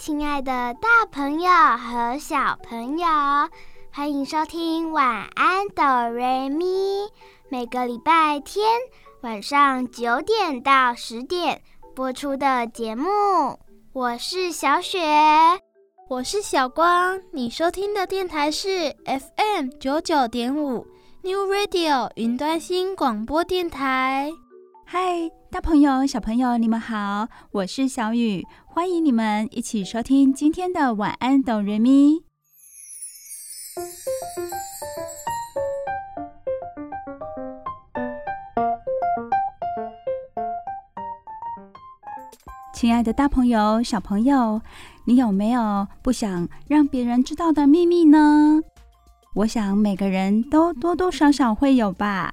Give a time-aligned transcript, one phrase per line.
[0.00, 0.50] 亲爱的
[0.80, 3.06] 大朋友和小朋友，
[3.92, 6.64] 欢迎收听晚安哆瑞咪。
[7.50, 8.64] 每个礼拜天
[9.20, 11.60] 晚上九点到十点
[11.94, 13.10] 播出的节目。
[13.92, 14.98] 我是小雪，
[16.08, 17.20] 我是小光。
[17.30, 20.86] 你收听的电台是 FM 九九点五
[21.22, 24.32] New Radio 云端新广播电台。
[24.86, 32.22] 嗨，大朋友、小朋友，你们好，我是小雨，欢迎你们一起收听今天的晚安哆瑞咪。
[42.72, 44.62] 亲爱的，大朋友、小朋友，
[45.04, 48.60] 你有没有不想让别人知道的秘密呢？
[49.34, 52.32] 我想每个人都多多少少会有吧。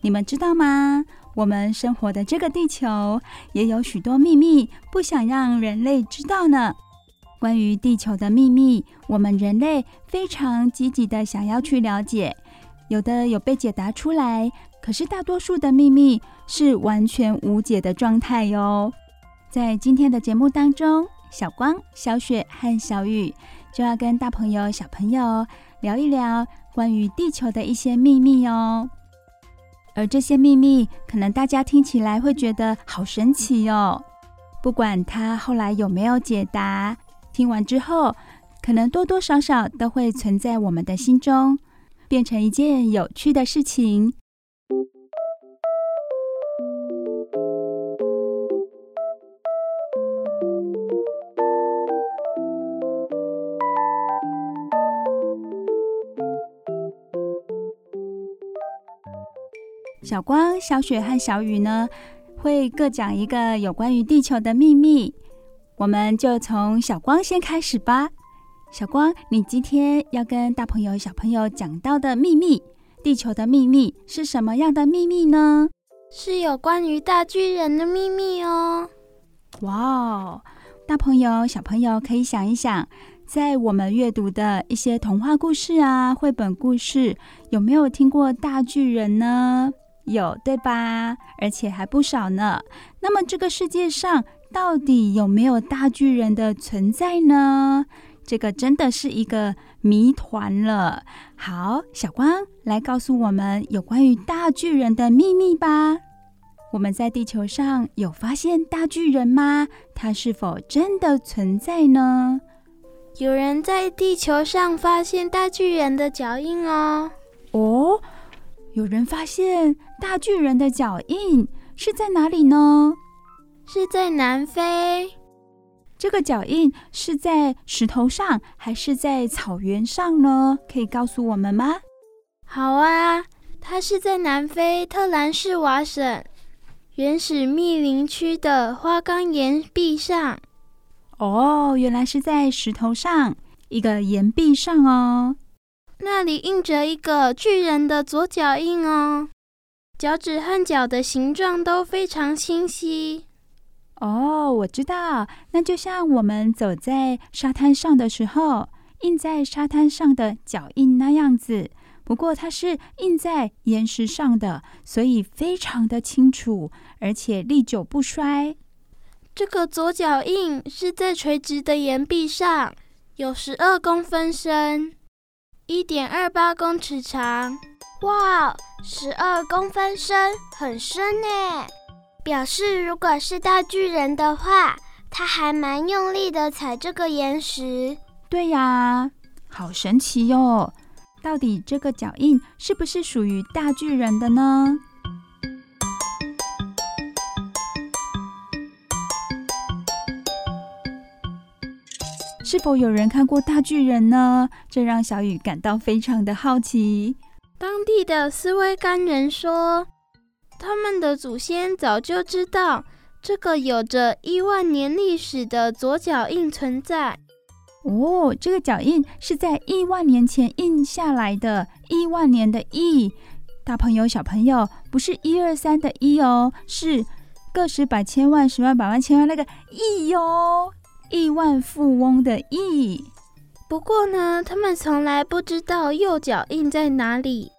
[0.00, 1.04] 你们知道吗？
[1.36, 3.20] 我们生活的这个地球
[3.52, 6.74] 也有许多秘密，不想让人类知道呢。
[7.38, 12.34] 关于地球的秘密，我们人类非常积极的想要去了解，
[12.88, 18.90] 有的有被解答出来，可是大多数的秘密是完全无解的状态哟。
[19.50, 23.34] 在今天的节目当中，小光、小雪和小雨
[23.74, 25.46] 就要跟大朋友、小朋友
[25.80, 28.88] 聊一聊关于地球的一些秘密哦。
[29.96, 34.00] 而这些秘密，可能大家听起来会觉得好神奇哦。
[34.62, 36.96] 不管他后来有没有解答，
[37.32, 38.14] 听完之后，
[38.62, 41.58] 可能多多少少都会存在我们的心中，
[42.08, 44.12] 变成一件有趣的事情。
[60.06, 61.88] 小光、小雪和小雨呢，
[62.36, 65.12] 会各讲一个有关于地球的秘密。
[65.78, 68.08] 我们就从小光先开始吧。
[68.70, 72.62] 小光，你今天要跟大朋友、小朋友讲到的秘密，
[73.02, 75.68] 地球的秘密是什么样的秘密呢？
[76.12, 78.88] 是有关于大巨人的秘密哦。
[79.62, 80.42] 哇哦，
[80.86, 82.86] 大朋友、小朋友可以想一想，
[83.26, 87.16] 在我们阅读的一些童话故事啊、绘本故事，
[87.50, 89.72] 有没有听过大巨人呢？
[90.06, 91.16] 有，对吧？
[91.38, 92.60] 而且还不少呢。
[93.00, 97.86] 那么这个世界上到底有没有大巨人的存在呢？
[98.24, 101.02] 这个真的是一个谜团了。
[101.36, 105.96] 好，小光来告诉我们有关于大巨人的秘密吧。
[106.72, 109.68] 我们在地球上有发现大巨人吗？
[109.94, 112.40] 它是否真的存在呢？
[113.18, 117.10] 有人在地球上发现大巨人的脚印哦。
[117.52, 118.00] 哦。
[118.72, 122.92] 有人发现大巨人的脚印是在哪里呢？
[123.66, 125.10] 是在南非。
[125.98, 130.58] 这个脚印是在石头上还是在草原上呢？
[130.70, 131.76] 可以告诉我们吗？
[132.44, 133.24] 好啊，
[133.60, 136.22] 它是在南非特兰士瓦省
[136.96, 140.38] 原始密林区的花岗岩壁上。
[141.18, 143.34] 哦，原来是在石头上，
[143.70, 145.36] 一个岩壁上哦。
[146.00, 149.30] 那里印着一个巨人的左脚印哦，
[149.98, 153.24] 脚趾和脚的形状都非常清晰。
[153.98, 158.68] 哦，我知道，那就像我们走在沙滩上的时候，
[159.00, 161.70] 印在沙滩上的脚印那样子。
[162.04, 166.70] 不过它是印在岩石上的，所以非常的清楚，
[167.00, 168.54] 而且历久不衰。
[169.34, 172.74] 这个左脚印是在垂直的岩壁上，
[173.16, 174.92] 有十二公分深。
[175.66, 177.58] 一点二八公尺长，
[178.06, 181.66] 哇，十二公分深，很深呢。
[182.22, 184.76] 表示如果是大巨人的话，
[185.10, 187.98] 他还蛮用力的踩这个岩石。
[188.28, 189.10] 对呀，
[189.48, 190.72] 好神奇哟！
[191.20, 194.78] 到底这个脚印是不是属于大巨人的呢？
[202.44, 204.48] 是否有人看过大巨人呢？
[204.70, 207.16] 这让小雨感到非常的好奇。
[207.58, 209.86] 当地的斯威甘人说，
[210.58, 212.84] 他们的祖先早就知道
[213.22, 217.18] 这个有着亿万年历史的左脚印存在。
[217.84, 223.12] 哦，这个脚印是在亿万年前印下来的，亿万年的亿。
[223.64, 227.04] 大朋友、小朋友，不是一二三的一哦，是
[227.54, 230.70] 个十百千万十万百万千万那个亿哟，
[231.10, 233.02] 亿万富翁的亿。
[233.68, 237.50] 不过呢，他们从来不知道右脚印在哪里。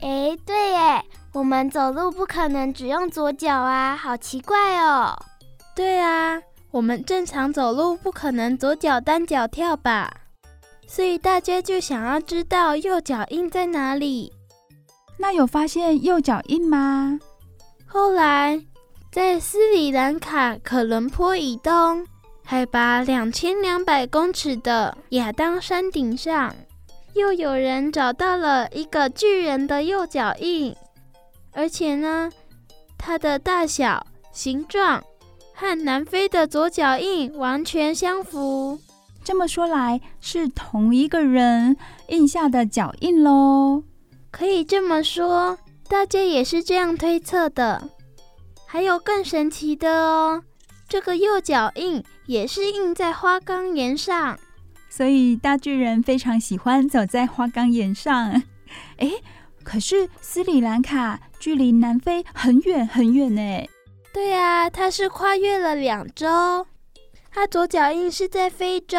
[0.00, 1.02] 哎，对耶，
[1.32, 5.16] 我们走路不可能只用左脚啊，好奇怪哦。
[5.74, 6.38] 对啊，
[6.70, 10.12] 我们正常走路不可能左脚单脚跳吧？
[10.86, 14.30] 所以大家就想要知道右脚印在哪里。
[15.16, 17.18] 那有发现右脚印吗？
[17.86, 18.60] 后来，
[19.10, 22.06] 在斯里兰卡可伦坡以东，
[22.46, 26.54] 海拔两千两百公尺的亚当山顶上，
[27.14, 30.76] 又有人找到了一个巨人的右脚印，
[31.52, 32.30] 而且呢，
[32.98, 35.02] 它的大小、形状
[35.54, 38.78] 和南非的左脚印完全相符。
[39.24, 41.74] 这么说来，是同一个人
[42.08, 43.82] 印下的脚印喽。
[44.30, 45.56] 可以这么说，
[45.88, 47.88] 大家也是这样推测的。
[48.66, 50.42] 还有更神奇的哦，
[50.94, 54.38] 这个右脚印也是印在花岗岩上，
[54.88, 58.40] 所以大巨人非常喜欢走在花岗岩上。
[58.98, 59.10] 哎，
[59.64, 63.68] 可是斯里兰卡距离南非很远很远呢。
[64.12, 66.64] 对啊，它是跨越了两洲。
[67.32, 68.98] 它左脚印是在非洲，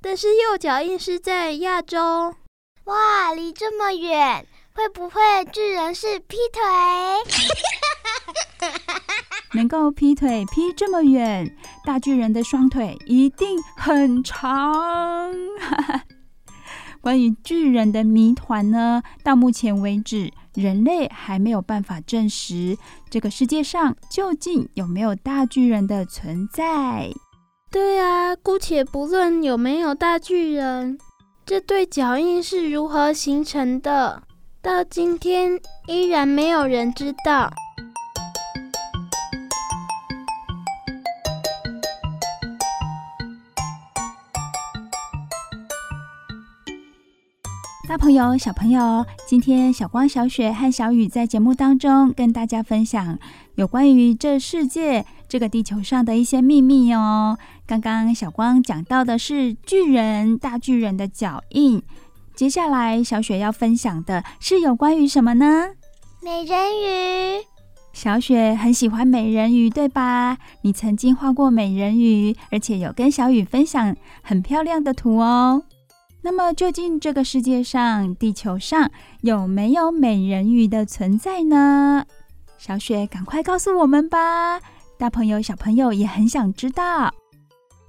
[0.00, 2.32] 但是右脚印是在亚洲。
[2.84, 5.20] 哇，离这么远，会不会
[5.52, 6.60] 巨人是劈腿？
[9.54, 11.56] 能够劈腿劈这么远，
[11.86, 15.32] 大巨人的双腿一定很长。
[17.00, 22.76] 关于巨人的谜团呢，到目前为止，人类还没有办法证实
[23.08, 27.10] 这个世界上究竟有没有大巨人的存在。
[27.70, 30.98] 对啊，姑且不论有没有大巨人。
[31.46, 34.22] 这对脚印是如何形成的？
[34.66, 37.48] 到今天依然没有人知道。
[47.88, 53.16] 大朋友、小朋友，今天小光、小雪和小雨在节目当中跟大家分享
[53.54, 57.38] 有关于这世界、这个地球上的一些秘密哦。
[57.68, 61.80] 刚刚小光讲到的是巨人、大巨人的脚印，
[62.36, 65.70] 接下来小雪要分享的是有关于什么呢？
[66.22, 67.42] 美人鱼。
[67.94, 70.36] 小雪很喜欢美人鱼，对吧？
[70.60, 75.62] 你曾经画过美人鱼，而且有跟小雨分享很漂亮的图哦。
[76.20, 78.90] 那么，究竟这个世界上、地球上
[79.22, 82.04] 有没有美人鱼的存在呢？
[82.58, 84.60] 小雪，赶快告诉我们吧！
[84.98, 87.14] 大朋友、小朋友也很想知道。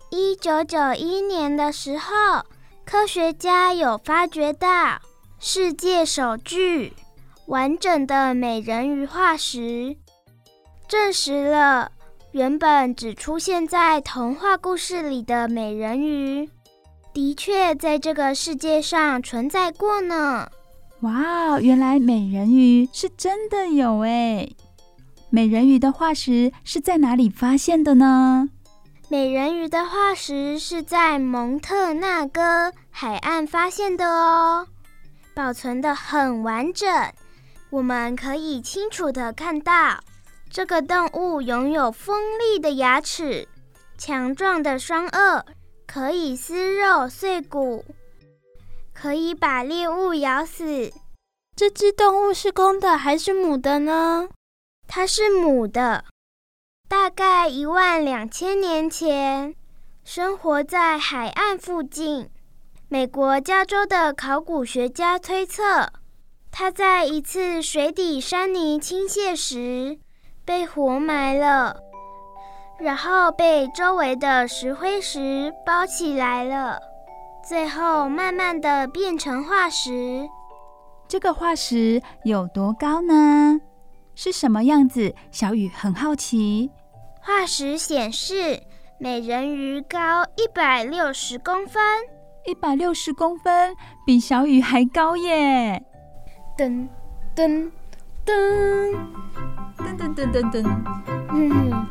[0.09, 2.45] 一九九一年的时候，
[2.89, 5.01] 科学家有发掘到
[5.39, 6.93] 世界首具
[7.47, 9.97] 完整的美人鱼化石，
[10.87, 11.91] 证实了
[12.31, 16.49] 原本只出现在童话故事里的美人鱼。
[17.13, 20.49] 的确，在这个世界上存在过呢。
[21.01, 24.47] 哇，原来美人鱼是真的有哎！
[25.29, 28.47] 美人鱼的化石是在哪里发现的呢？
[29.09, 34.67] 美人鱼的化石是在蒙特纳哥海岸发现的哦，
[35.33, 36.89] 保存的很完整。
[37.69, 40.03] 我们可以清楚的看到，
[40.49, 43.47] 这个动物拥有锋利的牙齿，
[43.97, 45.41] 强壮的双颚。
[45.85, 47.85] 可以撕肉碎骨，
[48.93, 50.91] 可以把猎物咬死。
[51.55, 54.27] 这只动物是公的还是母的呢？
[54.85, 56.03] 它是母的，
[56.89, 59.53] 大概一万两千年前，
[60.05, 62.29] 生活在海岸附近。
[62.87, 65.91] 美国加州的考古学家推测，
[66.49, 69.99] 他在一次水底山泥倾泻时
[70.45, 71.77] 被活埋了。
[72.79, 76.79] 然后被周围的石灰石包起来了，
[77.45, 80.25] 最后慢慢的变成化石。
[81.05, 83.59] 这个化石有多高呢？
[84.15, 85.13] 是什么样子？
[85.31, 86.71] 小雨很好奇。
[87.27, 88.63] 化石显示，
[88.97, 91.83] 美人鱼高一百六十公分，
[92.45, 95.83] 一百六十公分，比小雨还高耶！
[96.57, 96.87] 噔
[97.35, 97.69] 噔
[98.25, 98.95] 噔
[99.77, 100.65] 噔噔噔噔噔，
[101.33, 101.85] 嗯。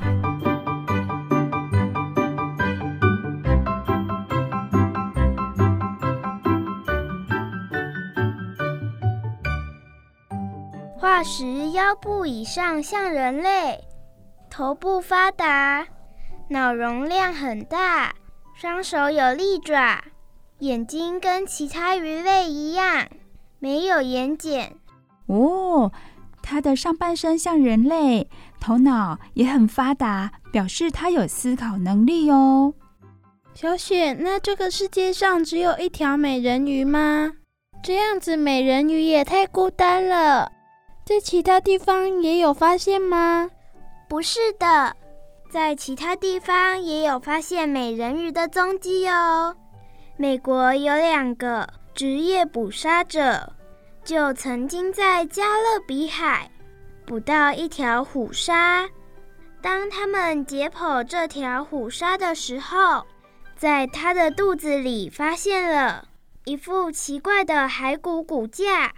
[10.99, 13.79] 化石腰部以上像人类，
[14.57, 15.87] 头部发达，
[16.49, 18.15] 脑容量很大，
[18.55, 20.03] 双手有利爪，
[20.61, 23.07] 眼睛跟其他鱼类一样，
[23.59, 24.71] 没有眼睑。
[25.27, 25.93] 哦，
[26.43, 32.73] 它的上半身像人类，头脑也很发达，表示它有思考能力哦。
[33.53, 37.31] 小雪，那这个世界上只有一条美人鱼吗？
[37.83, 40.51] 这样子美人鱼也太孤单了。
[41.05, 43.51] 在其他地方也有发现吗？
[44.09, 44.95] 不是的，
[45.51, 49.57] 在其他地方也有发现美人鱼的踪迹哦。
[50.17, 53.53] 美国有两个职业捕杀者，
[54.05, 56.51] 就曾经在加勒比海
[57.05, 58.89] 捕到一条虎鲨。
[59.61, 63.05] 当他们解剖这条虎鲨的时候，
[63.57, 66.07] 在它的肚子里发现了
[66.45, 68.93] 一副奇怪的骸骨骨架，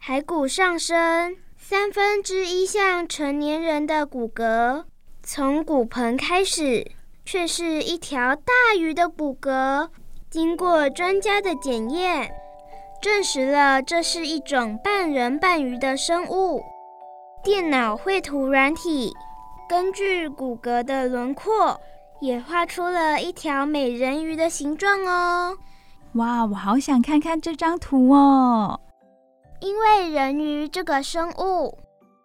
[0.00, 1.36] 骸骨上身。
[1.72, 4.84] 三分之一像成年人的骨骼，
[5.22, 6.86] 从骨盆开始，
[7.24, 9.88] 却是一条大鱼的骨骼。
[10.28, 12.30] 经过专家的检验，
[13.00, 16.62] 证实了这是一种半人半鱼的生物。
[17.42, 19.10] 电脑绘图软体
[19.66, 21.80] 根据骨骼的轮廓，
[22.20, 25.56] 也画出了一条美人鱼的形状哦。
[26.16, 28.78] 哇，我好想看看这张图哦。
[29.62, 31.78] 因为人鱼这个生物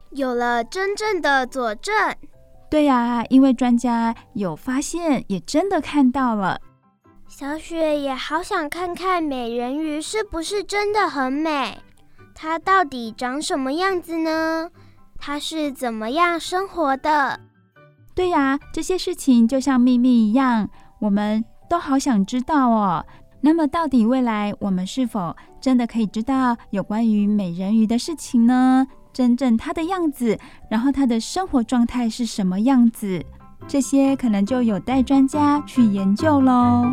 [0.09, 1.93] 有了真正的佐证，
[2.67, 6.59] 对呀，因为专家有发现，也真的看到了。
[7.27, 11.77] 小雪也好想看看美人鱼是不是真的很美，
[12.33, 14.71] 它到底长什么样子呢？
[15.19, 17.39] 它是怎么样生活的？
[18.15, 20.67] 对呀，这些事情就像秘密一样，
[21.01, 23.05] 我们都好想知道哦。
[23.39, 28.85] 那么，到底未来我们是否真的可以知道有关于美人鱼的事情呢？
[29.13, 30.37] 真正它的样子，
[30.69, 33.25] 然后它的生活状态是什么样子？
[33.67, 36.85] 这些可能就有待专家去研究喽。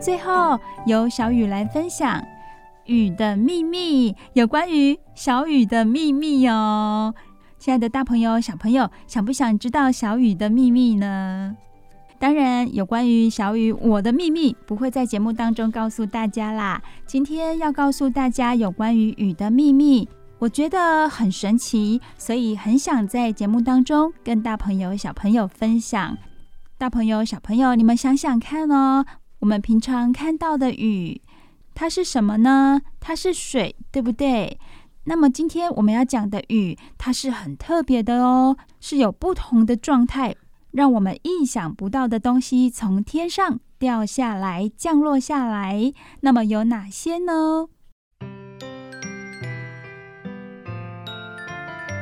[0.00, 2.22] 最后，由小雨来分享。
[2.86, 7.14] 雨的秘密，有关于小雨的秘密哦。
[7.58, 11.56] 亲爱的大朋友、小朋友，想不想知道小雨的秘密呢？
[12.18, 16.82] 当然，有关于小雨我的秘密，不会在节目当中告诉大家啦。
[17.06, 26.16] 今天要告诉大家有关于雨的秘密，我觉得很神奇，所以很想在节目当中跟大朋友、小朋友分享。
[26.78, 29.04] 大朋友、小朋友，你们想想看哦，
[29.40, 31.20] 我们平常看到的雨。
[31.78, 32.80] 它是什么呢？
[32.98, 34.58] 它是水，对不对？
[35.04, 40.34] 那么今天我们要讲的雨，它是很特别的哦，是有不同的状态，
[40.70, 45.92] 让我们意想不到的东西从天上掉下来、降落下来。
[46.22, 47.68] 那么有哪些呢？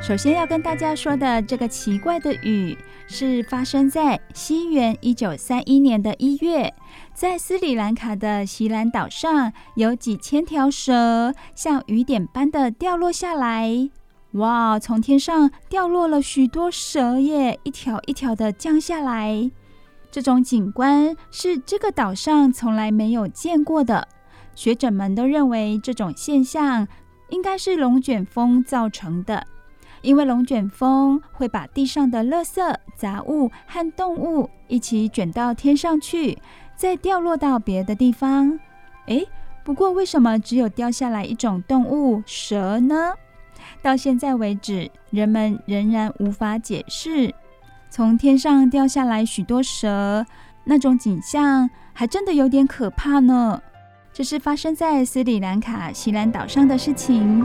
[0.01, 2.77] 首先要跟大家说的这个奇怪的雨，
[3.09, 6.73] 是发生在西元一九三一年的一月，
[7.15, 13.89] 在斯里兰卡的锡兰岛上，有几千条蛇像雨点般的掉落下来。
[14.33, 19.49] 哇，从天上掉落了许多蛇耶，一条一条的降下来。
[20.11, 24.09] 这种景观是这个岛上从来没有见过的。
[24.57, 26.89] 学者们都认为这种现象
[27.31, 29.47] 应该是龙卷风造成的。
[30.03, 36.37] 因为龙卷风会把地上的垃圾、杂物和动物一起卷到天上去，
[36.77, 38.59] 再掉落到别的地方。
[39.07, 39.27] 诶，
[39.63, 43.13] 不过为什么只有掉下来一种动物蛇呢？
[43.83, 47.35] 到现在为止，人们仍然无法解释。
[47.91, 50.27] 从天上掉下来许多蛇，
[50.65, 53.63] 那种景象还真的有点可怕呢。
[54.13, 57.45] 这是发生在斯里兰卡锡兰岛上的事情。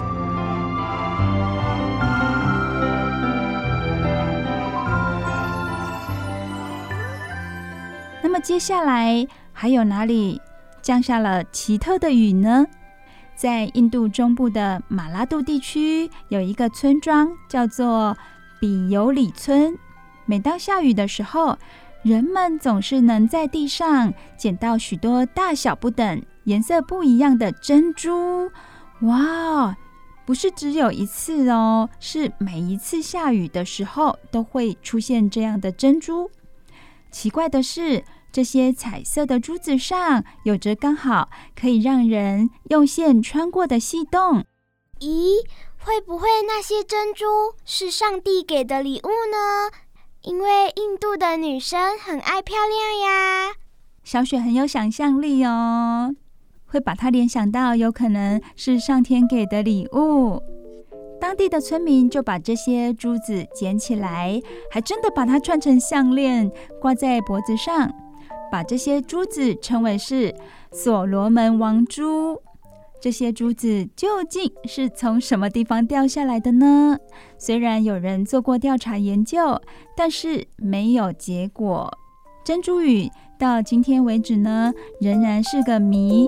[8.22, 10.42] 那么接下来还有哪里
[10.82, 12.66] 降下了奇特的雨呢？
[13.36, 18.18] 在印度中部的马拉杜地区，有一个村庄叫做
[18.60, 19.78] 比尤里村。
[20.26, 21.58] 每当下雨的时候，
[22.04, 28.52] 人们总是能在地上捡到许多大小不等、颜色不一样的珍珠。
[29.02, 29.76] 哇，
[30.26, 36.30] 不是只有一次哦，是每一次下雨的时候都会出现这样的珍珠。
[37.12, 44.46] 奇怪的是，这些彩色的珠子上有着刚好可以让人用线穿过的细洞。
[45.00, 45.44] 咦，
[45.78, 47.26] 会不会那些珍珠
[47.66, 49.72] 是上帝给的礼物呢？
[50.22, 53.54] 因为印度的女生很爱漂亮呀。
[54.04, 56.14] 小雪很有想象力哦，
[56.66, 60.42] 会把它联想到有可能是上天给的礼物。
[61.20, 66.50] 当地的村民就把这些珠子捡起来，还真的把它串成项链
[66.80, 67.94] 挂在脖子上，
[68.52, 70.34] 把这些珠子称为是
[70.72, 72.42] 所罗门王珠。
[73.02, 76.98] 这些珠子究竟是从什么地方掉下来的呢？
[77.38, 79.62] 虽然有人做过调查研究，
[79.96, 81.98] 但是没有结果。
[82.44, 86.28] 珍珠雨到今天为止呢，仍然是个谜。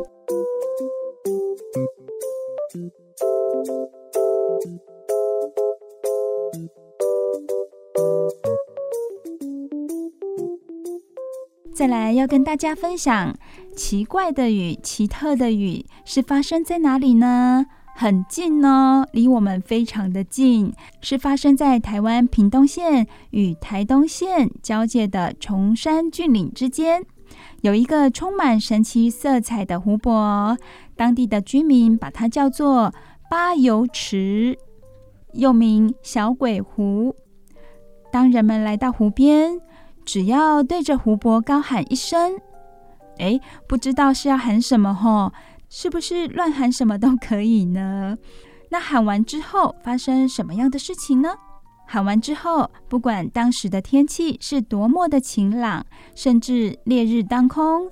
[11.82, 13.36] 再来要跟大家分享
[13.76, 17.66] 奇怪的雨、奇特的雨是发生在哪里呢？
[17.96, 20.72] 很近哦，离我们非常的近，
[21.02, 27.04] 是发生在台湾屏东县与台东县交界的崇山峻岭之间，
[27.62, 30.56] 有一个充满神奇色彩的湖泊，
[30.96, 32.94] 当地的居民把它叫做
[33.28, 34.56] 八油池，
[35.34, 37.16] 又名小鬼湖。
[38.12, 39.60] 当人们来到湖边，
[40.12, 42.38] 只要对着湖泊高喊一声，
[43.18, 45.32] 哎，不知道是要喊什么吼。
[45.70, 48.18] 是不是乱喊什么都可以呢？
[48.72, 51.30] 那喊完之后发生什么样的事情呢？
[51.88, 57.89] 喊完之后，不管当时的天气是多么的晴朗，甚至烈日当空，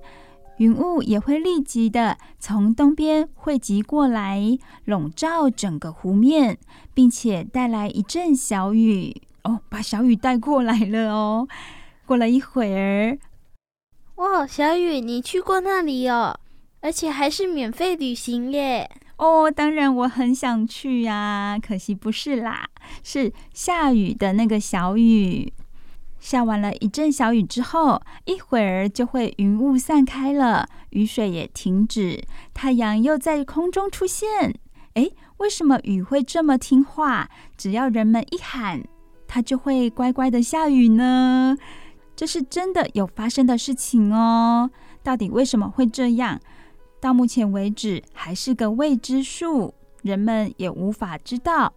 [0.58, 6.58] 云雾也会立即的从东边汇集过来，笼罩整个湖面，
[6.94, 9.22] 并且带来一阵小雨。
[9.46, 11.48] 哦，把小雨带过来了哦。
[12.10, 13.20] 过了一会儿，
[14.16, 16.40] 哇，小雨，你去过那里哦？
[16.82, 18.90] 而且还是免费旅行耶！
[19.18, 22.68] 哦，当然我很想去呀，可惜不是啦，
[23.04, 25.54] 是下雨的那个小雨。
[26.20, 32.24] 下完了一阵小雨之后，一会儿就会云雾散开了，雨水也停止，
[32.56, 34.56] 太阳又在空中出现。
[34.96, 37.30] 诶，为什么雨会这么听话？
[37.56, 38.82] 只要人们一喊，
[39.28, 41.56] 它就会乖乖的下雨呢？
[42.20, 44.70] 这是真的有发生的事情哦。
[45.02, 46.38] 到底为什么会这样？
[47.00, 51.72] 到目前为止还是个未知数，人们也无法知道。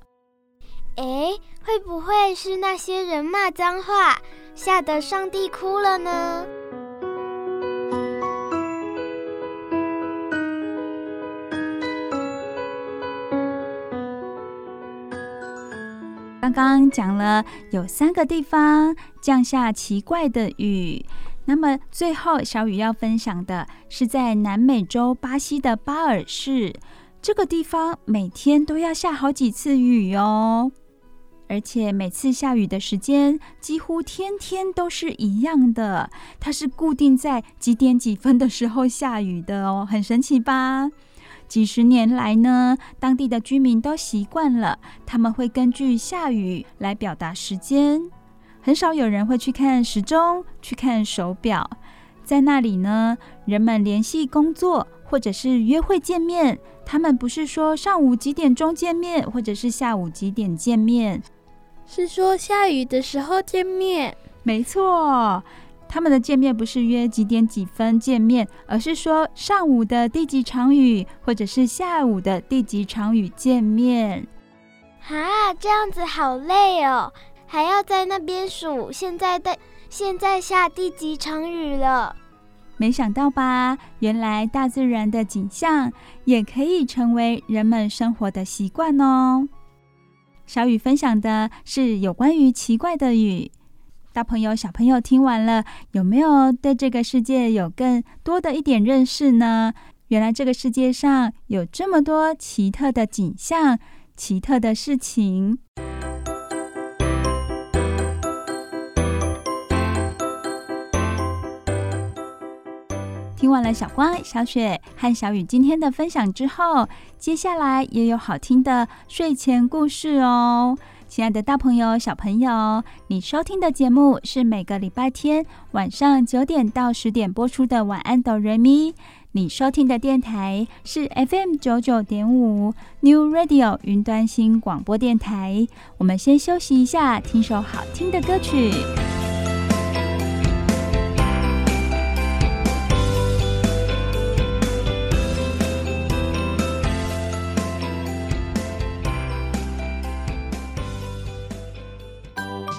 [0.96, 4.18] 诶，会不会是那些人骂脏话，
[4.56, 6.44] 吓得上帝哭了呢？
[16.40, 21.02] 刚刚讲了有三个地方降下奇怪的雨。
[21.46, 26.72] 那么最后，小雨要分享的是在南美洲巴西的巴尔市
[27.22, 30.70] 这个地方，每天都要下好几次雨哦，
[31.48, 40.90] 而且每次下雨的时间几乎天天都是一样的，它是固定在几点几分的时候下雨的哦，很神奇吧？
[41.48, 48.00] 几十年来呢，当地的居民都习惯了，他们会根据下雨来表达时间。
[48.62, 51.68] 很少有人会去看时钟，去看手表。
[52.24, 61.20] 在那里呢，人们联系工作或者是约会见面，他们不是说上午几点钟见面，或者是下午几点见面，
[61.84, 64.16] 是说下雨的时候见面。
[64.44, 65.42] 没错，
[65.88, 74.26] 他们的见面不是约几点几分见面，而是说上午的第几场雨，或者是下午的第几场雨见面。
[75.08, 77.12] 啊，这样子好累哦。
[77.52, 79.54] 还要在那边数，现在的
[79.90, 82.16] 现在下第几场雨了？
[82.78, 83.76] 没想到吧？
[83.98, 85.92] 原来大自然的景象
[86.24, 89.46] 也可以成为人们生活的习惯哦。
[90.46, 93.52] 小雨分享的是有关于奇怪的雨，
[94.14, 99.74] 大朋友小朋友听完了，有没有对这个世界有更多的一点认识呢？
[100.08, 103.78] 原来这个世界上有这么多奇特的景象，
[104.16, 105.58] 奇特的事情。
[113.42, 120.78] 听完了小光、小雪和小雨今天的分享之后，接下来也有好听的睡前故事哦。
[121.08, 128.94] 亲爱的大朋友、小朋友，你收听的节目是每个礼拜天晚上九点到十点播出的晚安哆瑞咪。
[129.32, 135.66] 你收听的电台是 FM 九九点五 New Radio 云端新广播电台。
[135.98, 138.70] 我们先休息一下，听首好听的歌曲。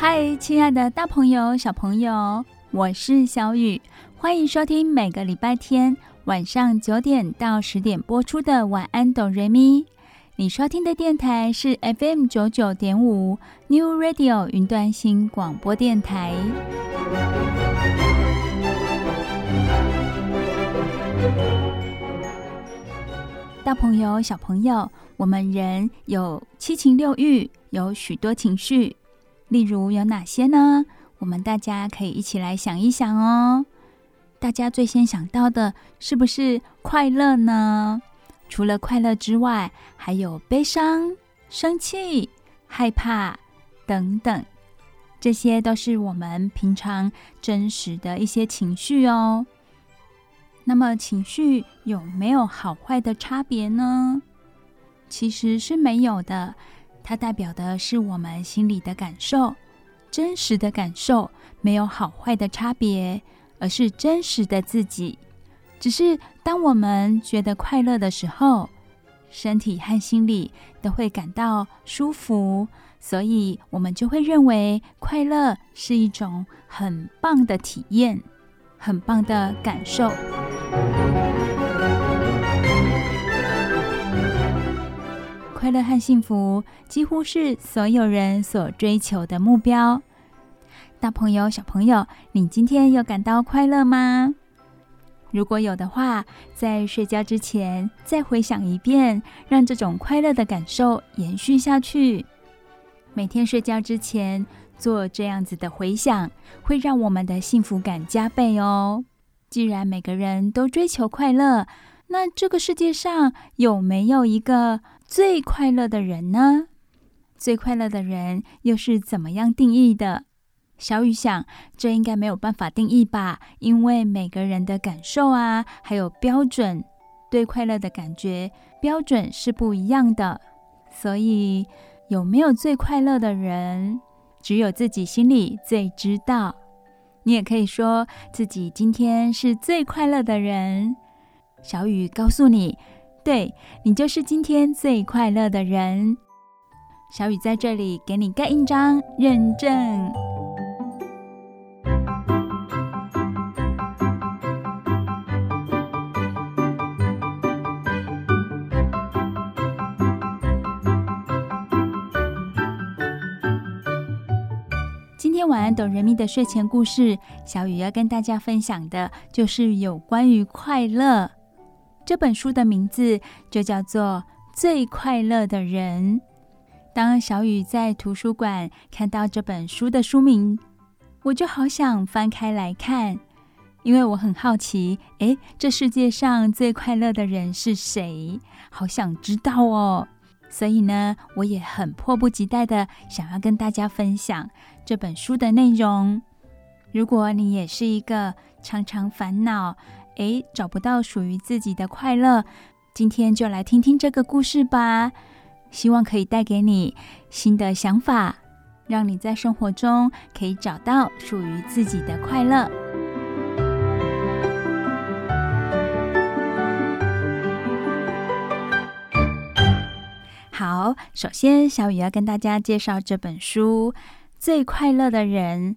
[0.00, 3.82] 嗨，亲爱的大朋友、小朋友，我是小雨。
[4.16, 9.80] 欢迎收听每个礼拜天晚上九点到十点播出的《晚安，哆瑞咪》。
[10.36, 16.32] 你收听的电台是 FM 九九点五 New Radio 云端新广播电台。
[23.64, 28.94] 大朋友、小朋友，我们人有七情六欲，有许多情绪，
[29.48, 30.84] 例如有哪些呢？
[31.18, 33.66] 我们大家可以一起来想一想哦。
[34.38, 38.00] 大家最先想到的是不是快乐呢？
[38.48, 41.16] 除了快乐之外，还有悲伤、
[41.50, 42.30] 生气、
[42.66, 43.36] 害怕
[43.84, 44.44] 等等，
[45.20, 47.10] 这些都是我们平常
[47.42, 49.44] 真实的一些情绪哦。
[50.64, 54.22] 那么，情绪有没有好坏的差别呢？
[55.08, 56.54] 其实是没有的，
[57.08, 59.54] 它代表的是我们心里的感受，
[60.10, 61.30] 真实的感受，
[61.62, 63.22] 没有好坏的差别。
[63.58, 65.18] 而是真实的自己，
[65.80, 68.68] 只是当我们觉得快乐的时候，
[69.30, 72.68] 身体和心里都会感到舒服，
[73.00, 78.22] 所以我们就会认为快乐是一种很棒的体验，
[78.76, 80.12] 很棒的感受。
[85.58, 90.00] 快乐和幸福几乎是所有人所追求的目标。
[91.00, 94.32] 大朋友、小朋友，你今天有感到快乐吗？
[95.32, 102.24] 如果有的话，在睡觉之前再回想一遍，让这种快乐的感受延续下去。
[103.12, 106.30] 每天睡觉之前做这样子的回想，
[106.62, 109.04] 会让我们的幸福感加倍哦。
[109.50, 111.66] 既然每个人都追求快乐，
[112.06, 116.66] 那这个世界上有没有一个最快乐的人呢？
[117.38, 120.24] 最快乐的人又是怎么样定义的？
[120.76, 121.46] 小雨想，
[121.78, 126.84] 这应该没有办法定义吧，因为每个人的感受啊，还有标准，
[127.30, 130.42] 对快乐的感觉标准是不一样的。
[130.90, 131.66] 所以，
[132.08, 133.98] 有没有最快乐的人，
[134.42, 136.54] 只有自己心里最知道。
[137.22, 140.94] 你也可以说自己今天是最快乐的人。
[141.62, 142.78] 小雨告诉你，
[143.28, 146.16] 对，你就是今天最快乐的人。
[147.10, 149.70] 小雨在这里给你盖印章认证。
[165.18, 171.37] 今天晚安，懂人民的睡前故事，小雨要跟大家分享的，就是有关于快乐。
[172.08, 174.24] 这本书的名字就叫做
[174.58, 176.14] 《最快乐的人》。
[176.94, 180.58] 当小雨在图书馆看到这本书的书名，
[181.24, 183.18] 我就好想翻开来看，
[183.82, 188.40] 因为我很好奇，诶，这世界上最快乐的人是谁？
[188.70, 190.08] 好想知道哦。
[190.48, 194.48] 所以呢，我也很迫不及待的想要跟大家分享
[194.86, 196.22] 这本书的内容。
[196.90, 199.76] 如果你也是一个常常烦恼，
[200.18, 202.44] 诶，找不到属于自己的快乐，
[202.92, 205.10] 今天就来听听这个故事吧。
[205.70, 206.96] 希望可以带给你
[207.30, 208.36] 新的想法，
[208.86, 212.70] 让你在生活中可以找到属于自己的快乐。
[220.50, 223.92] 好，首先小雨要跟大家介绍这本书
[224.40, 225.76] 《最快乐的人》，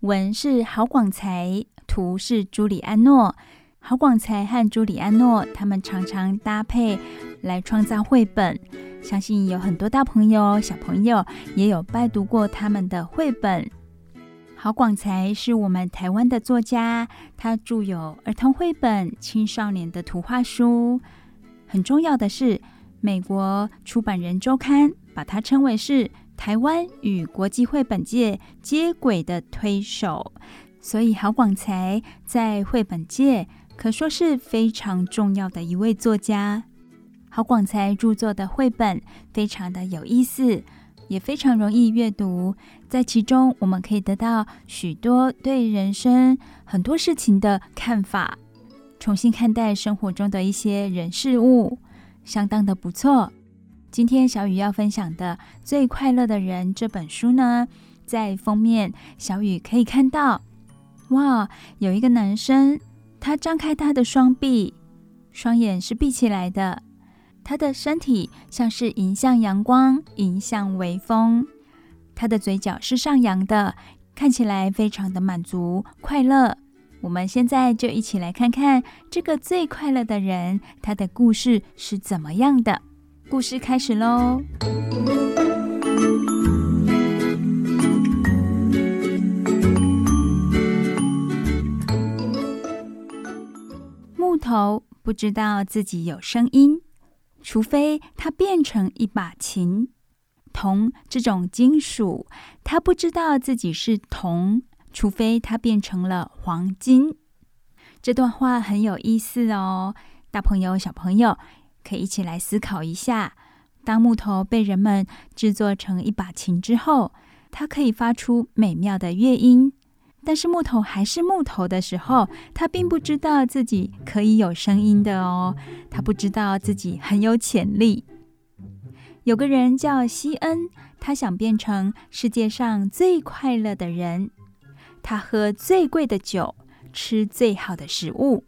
[0.00, 3.34] 文是郝广才，图是朱里安诺。
[3.80, 6.98] 郝广才和朱里安诺他们常常搭配
[7.40, 8.58] 来创造绘本，
[9.02, 11.24] 相信有很多大朋友、小朋友
[11.56, 13.68] 也有拜读过他们的绘本。
[14.54, 21.00] 郝广才是我们台湾的作家，他著有儿童绘本、青少年的图画书。
[21.66, 22.60] 很重要的是，
[23.00, 30.32] 美国出版人周刊把他称为是台湾与国际绘本界接轨的推手，
[30.80, 36.64] 所以郝广才在绘本界可说是非常重要的一位作家。
[37.30, 39.00] 郝广才著作的绘本
[39.32, 40.62] 非常的有意思，
[41.08, 42.54] 也非常容易阅读，
[42.88, 48.38] 在其中我们可以得到许多对人生很多事情的看法，
[48.98, 51.78] 重新看待生活中的一些人事物，
[52.24, 53.32] 相当的不错。
[53.90, 57.68] 今天小雨要分享的《最快乐的人》这本书呢，
[58.04, 60.42] 在封面小雨可以看到，
[61.10, 62.78] 哇，有一个男生，
[63.18, 64.74] 他张开他的双臂，
[65.32, 66.82] 双眼是闭起来的，
[67.42, 71.46] 他的身体像是迎向阳光，迎向微风，
[72.14, 73.74] 他的嘴角是上扬的，
[74.14, 76.58] 看起来非常的满足快乐。
[77.00, 82.82] 我们现在就一起来看看这个最快乐的人，他的故事是怎么样的。
[83.30, 84.42] 故事开始喽！
[94.48, 96.80] 头不知道自己有声音，
[97.42, 99.90] 除非它变成一把琴。
[100.54, 102.26] 铜这种金属，
[102.64, 107.14] 它不知道自己是铜，除非它变成了黄金。
[108.00, 109.94] 这段话很有意思哦，
[110.30, 111.36] 大朋友、小朋友。
[111.84, 113.34] 可以一起来思考一下：
[113.84, 117.12] 当木头被人们制作成一把琴之后，
[117.50, 119.72] 它可以发出美妙的乐音。
[120.24, 125.54] 但是木头还是木头的时候，他并不知道自己可以有声音的哦。
[125.90, 128.04] 他不知道自己很有潜力。
[129.24, 130.68] 有个人叫西恩，
[131.00, 134.30] 他想变成世界上最快乐的人。
[135.02, 136.54] 他喝最贵的酒，
[136.92, 138.44] 吃最好的食物，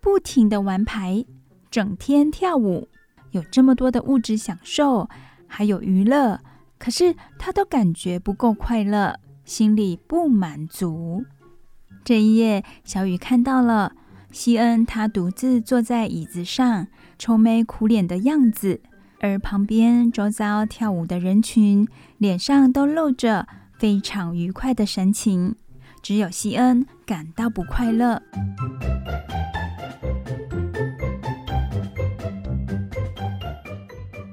[0.00, 1.24] 不停的玩牌。
[1.70, 2.88] 整天跳舞，
[3.32, 5.08] 有这么多的物质享受，
[5.48, 6.40] 还有娱乐，
[6.78, 11.24] 可是他都感觉不够快乐，心里不满足。
[12.04, 13.92] 这一夜，小雨看到了
[14.30, 18.80] 西恩，他独自坐在椅子上，愁眉苦脸的样子，
[19.20, 23.46] 而旁边周遭跳舞的人群脸上都露着
[23.78, 25.54] 非常愉快的神情，
[26.02, 28.20] 只有西恩感到不快乐。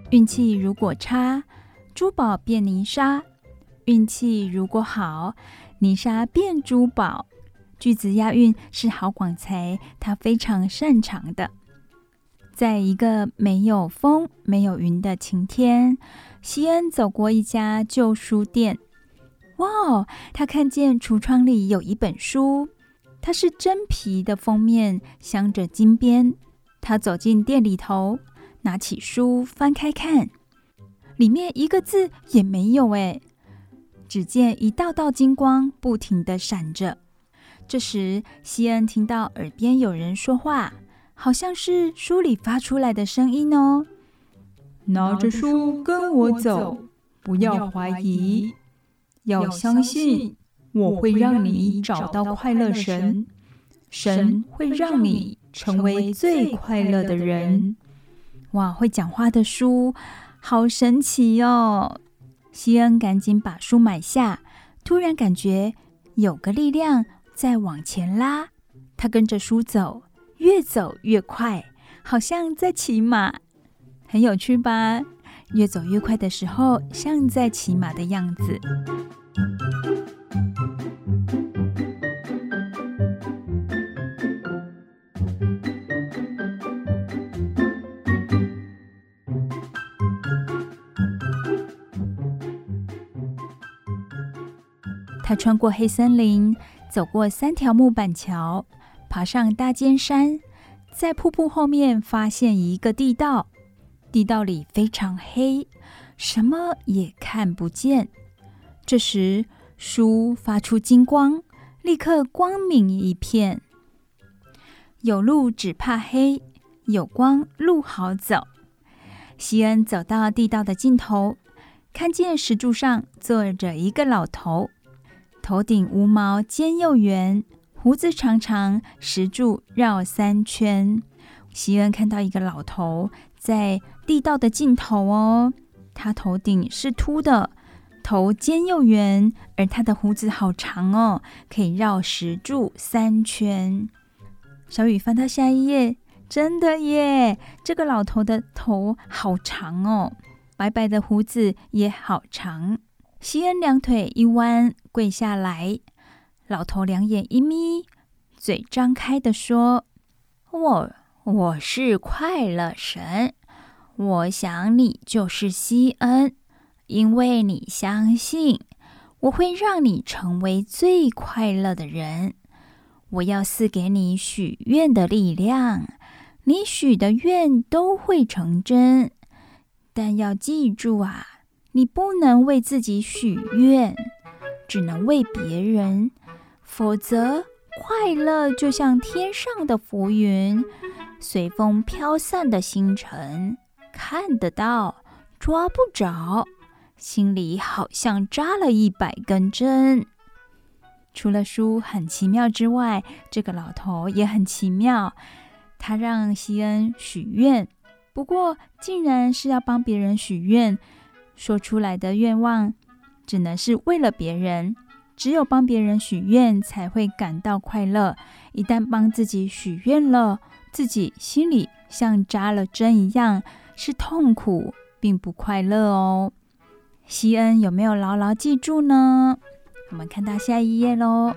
[0.09, 1.43] 运气如果差，
[1.95, 3.21] 珠宝变泥沙；
[3.85, 5.35] 运气如果好，
[5.79, 7.25] 泥沙变珠宝。
[7.79, 11.49] 句子押韵是郝广才，他非常擅长的。
[12.53, 15.97] 在一个没有风、没有云的晴天，
[16.41, 18.77] 西恩走过一家旧书店。
[19.57, 22.69] 哇哦，他看见橱窗里有一本书，
[23.21, 26.33] 它是真皮的封面，镶着金边。
[26.79, 28.19] 他走进店里头。
[28.63, 30.29] 拿起书翻开看，
[31.17, 33.19] 里面一个字也没有哎。
[34.11, 36.97] 只见一道道金光不停地闪着。
[37.65, 40.73] 这时，西恩听到耳边有人说话，
[41.13, 43.85] 好像是书里发出来的声音哦。
[44.83, 46.77] 拿着书跟我走，
[47.21, 48.51] 不要怀疑，
[49.23, 50.35] 要相信
[50.73, 53.25] 我会让你找到快乐神，
[53.89, 57.77] 神会让你成为最快乐的人。
[58.51, 59.95] 哇，会讲话的书，
[60.41, 62.01] 好神奇哦！
[62.51, 64.41] 西恩赶紧把书买下，
[64.83, 65.73] 突然感觉
[66.15, 68.49] 有个力量在往前拉，
[68.97, 70.03] 他跟着书走，
[70.37, 71.65] 越走越快，
[72.03, 73.33] 好像在骑马，
[74.07, 75.01] 很有趣吧？
[75.53, 78.59] 越走越快的时候，像在骑马的样子。
[95.31, 96.57] 他穿过黑森林，
[96.89, 98.65] 走过三条木板桥，
[99.07, 100.41] 爬上大尖山，
[100.93, 103.47] 在瀑布后面发现一个地道。
[104.11, 105.69] 地道里非常黑，
[106.17, 108.09] 什么也看不见。
[108.85, 109.45] 这时，
[109.77, 111.41] 书发出金光，
[111.81, 113.61] 立刻光明一片。
[114.99, 116.41] 有路只怕黑，
[116.87, 118.47] 有光路好走。
[119.37, 121.37] 西恩走到地道的尽头，
[121.93, 124.69] 看见石柱上坐着一个老头。
[125.41, 131.01] 头顶无毛，肩又圆，胡子长长，石柱绕三圈。
[131.53, 135.51] 西恩看到一个老头在地道的尽头哦，
[135.93, 137.49] 他头顶是秃的，
[138.03, 143.89] 头尖又圆，而他的胡子好长哦，可以绕石柱三圈。
[144.69, 145.97] 小雨翻到下一页，
[146.29, 150.13] 真的耶，这个老头的头好长哦，
[150.55, 152.77] 白白的胡子也好长。
[153.23, 155.79] 西恩两腿一弯，跪下来。
[156.47, 157.85] 老头两眼一眯，
[158.35, 159.85] 嘴张开的说
[160.49, 160.91] ：“我
[161.23, 163.35] 我是快乐神，
[163.95, 166.35] 我想你就是西恩，
[166.87, 168.59] 因为你相信
[169.19, 172.33] 我会让你成为最快乐的人。
[173.11, 175.87] 我要赐给你许愿的力量，
[176.45, 179.11] 你许的愿都会成真。
[179.93, 181.27] 但要记住啊，
[181.73, 183.95] 你不能为自己许愿，
[184.67, 186.11] 只能为别人，
[186.61, 187.45] 否则
[187.81, 190.63] 快乐就像天上的浮云，
[191.19, 193.57] 随风飘散的星辰，
[193.93, 195.03] 看得到，
[195.39, 196.45] 抓不着，
[196.97, 200.05] 心里好像扎了一百根针。
[201.13, 205.13] 除了书很奇妙之外，这个老头也很奇妙。
[205.77, 207.67] 他让希恩许愿，
[208.13, 210.77] 不过竟然是要帮别人许愿，
[211.41, 212.71] 说出来的愿望
[213.25, 214.75] 只能是为了别人。
[215.17, 218.15] 只有帮别人许愿才会感到快乐。
[218.51, 220.39] 一旦帮自己许愿了，
[220.71, 223.41] 自己心里像扎了针一样，
[223.75, 226.31] 是痛苦，并不快乐哦。
[227.07, 229.39] 希恩有没有牢牢记住呢？
[229.89, 231.35] 我们看到下一页喽。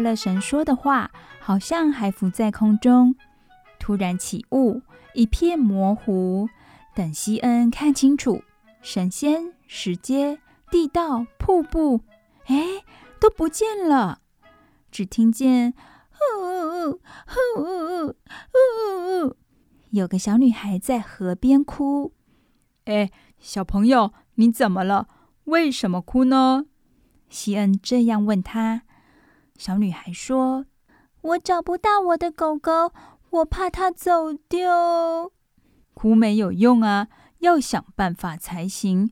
[0.00, 1.10] 快乐神说的话
[1.40, 3.14] 好像还浮在空中，
[3.78, 4.80] 突然起雾，
[5.12, 6.48] 一片模糊。
[6.94, 8.42] 等希恩看清楚，
[8.80, 10.38] 神仙、石阶、
[10.70, 12.00] 地道、瀑布，
[12.46, 12.82] 哎，
[13.20, 14.20] 都不见了，
[14.90, 15.74] 只听见。
[16.14, 17.00] 呜呜
[17.58, 19.36] 呜呜呜！
[19.90, 22.14] 有个小女孩在河边哭。
[22.86, 25.08] 哎，小朋友，你怎么了？
[25.44, 26.64] 为什么哭呢？
[27.28, 28.84] 希恩这样问她。
[29.60, 30.64] 小女孩说
[31.20, 32.94] ：“我找不到我的狗狗，
[33.28, 35.30] 我怕它走丢。”
[35.92, 37.08] 哭没有用啊，
[37.40, 39.10] 要想办法才行。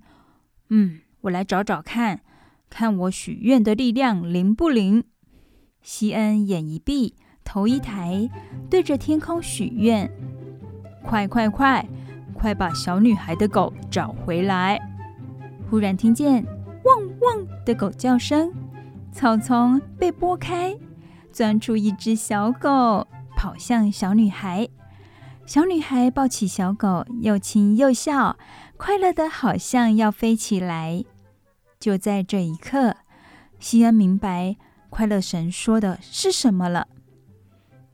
[0.71, 2.23] 嗯，我来找找看，
[2.71, 5.05] 看我许愿的力量灵不灵。
[5.83, 8.31] 西恩眼一闭，头一抬，
[8.71, 10.11] 对着天空许愿
[11.05, 11.87] ：“快快快，
[12.33, 14.81] 快把小女孩的狗找回来！”
[15.69, 16.43] 忽然听见
[16.87, 18.51] “汪汪”的狗叫声，
[19.13, 20.77] 草丛被拨开，
[21.33, 24.69] 钻出一只小狗，跑向小女孩。
[25.47, 28.39] 小女孩抱起小狗，又亲又笑，
[28.77, 31.05] 快乐的好像要飞起来。
[31.81, 32.97] 就在这一刻，
[33.59, 34.57] 西恩明白。
[34.91, 36.89] 快乐神说的是什么了？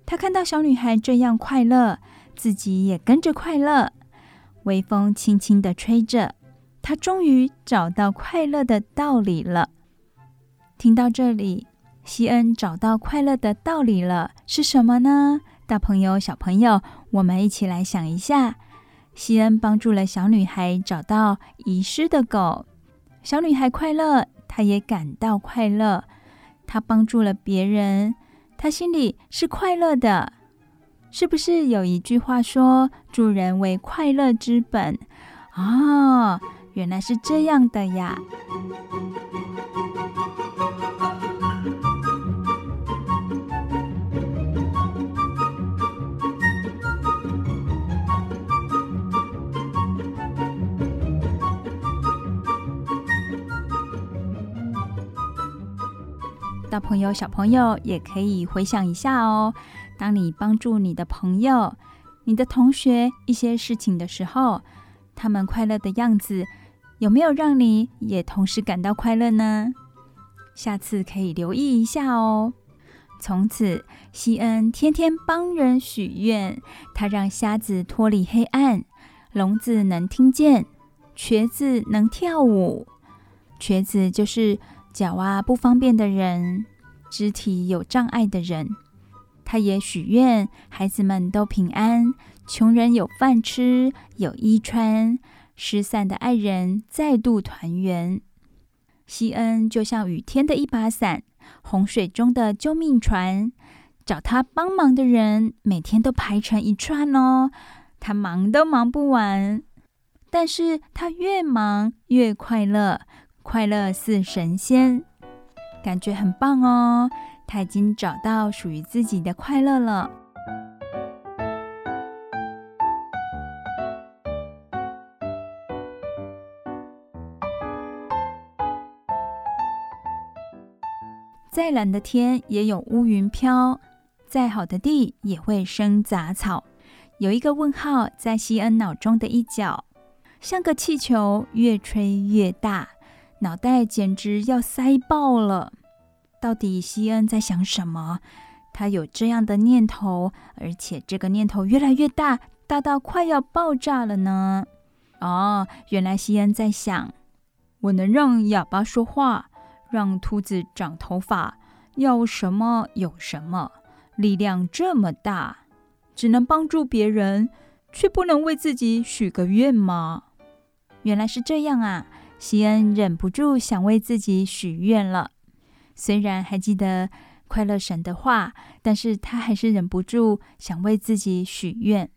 [0.07, 1.98] 他看到小女孩这样快乐，
[2.37, 3.90] 自己也跟着快乐。
[4.64, 6.35] 微风轻轻地吹着，
[6.83, 9.70] 他终于找到快乐的道理了。
[10.76, 11.66] 听到这里，
[12.04, 15.40] 西恩找到快乐的道理了，是什么呢？
[15.66, 18.56] 大朋友、小朋友，我们一起来想一下。
[19.14, 22.66] 西恩帮助了小女孩找到遗失的狗，
[23.22, 26.04] 小女孩快乐，她也感到快乐。
[26.66, 28.14] 她帮助了别人，
[28.58, 30.32] 她心里是快乐的，
[31.10, 34.98] 是不是有一句话说“助人为快乐之本”？
[35.54, 36.40] 哦，
[36.74, 38.18] 原来是这样的呀。
[56.70, 59.54] 大朋友、小朋友也可以回想一下哦。
[59.96, 61.76] 当你帮助你的朋友、
[62.24, 64.60] 你的同学一些事情的时候，
[65.14, 66.44] 他们快乐的样子，
[67.05, 69.75] 有没有让你也同时感到快乐呢？
[70.55, 72.55] 下次可以留意一下哦。
[73.21, 76.62] 从此，西恩天天帮人许愿，
[76.95, 78.85] 他让瞎子脱离黑暗，
[79.33, 80.64] 聋子能听见，
[81.14, 82.87] 瘸子能跳舞。
[83.61, 84.59] 瘸子就是。
[84.95, 86.67] 脚啊不方便的人，
[87.11, 88.69] 肢体有障碍的人，
[89.45, 92.14] 他也许愿孩子们都平安，
[92.47, 95.19] 穷人有饭吃，有衣穿，
[95.57, 98.21] 失散的爱人再度团圆。
[99.07, 101.23] 西恩就像雨天的一把伞，
[101.62, 103.52] 洪水中的救命船，
[104.05, 107.50] 找他帮忙的人每天都排成一串哦，
[108.00, 109.63] 他忙都忙不完，
[110.31, 113.00] 但是他越忙越快乐。
[113.42, 115.05] 快乐似神仙，
[115.85, 117.11] 感觉很棒哦！
[117.46, 120.11] 他已经找到属于自己的快乐了。
[131.55, 133.79] 再蓝的天也有乌云飘，
[134.27, 136.65] 再好的地也会生杂草。
[137.19, 139.85] 有一个问号在西恩脑中的一角，
[140.40, 142.88] 像个气球，越吹越大。
[143.38, 145.73] 脑袋简直要塞爆了！
[146.40, 148.19] 到底西恩在想什么？
[148.73, 154.65] 他有这样的念头，而且这个念头越来越大，大到快要爆炸了呢？
[155.21, 157.13] 哦，原来西恩在想：
[157.83, 159.50] 我能让哑巴说话，
[159.95, 161.57] 让秃子长头发，
[161.95, 163.71] 要什么有什么，
[164.17, 165.59] 力量这么大，
[166.17, 167.49] 只能帮助别人，
[167.92, 170.25] 却不能为自己许个愿吗？
[171.03, 172.09] 原来是这样啊！
[172.40, 175.31] 西恩忍不住想为自己许愿了。
[175.95, 177.09] 虽然还记得
[177.47, 182.11] 快乐神的话，但是他还是忍不住想为自己许愿。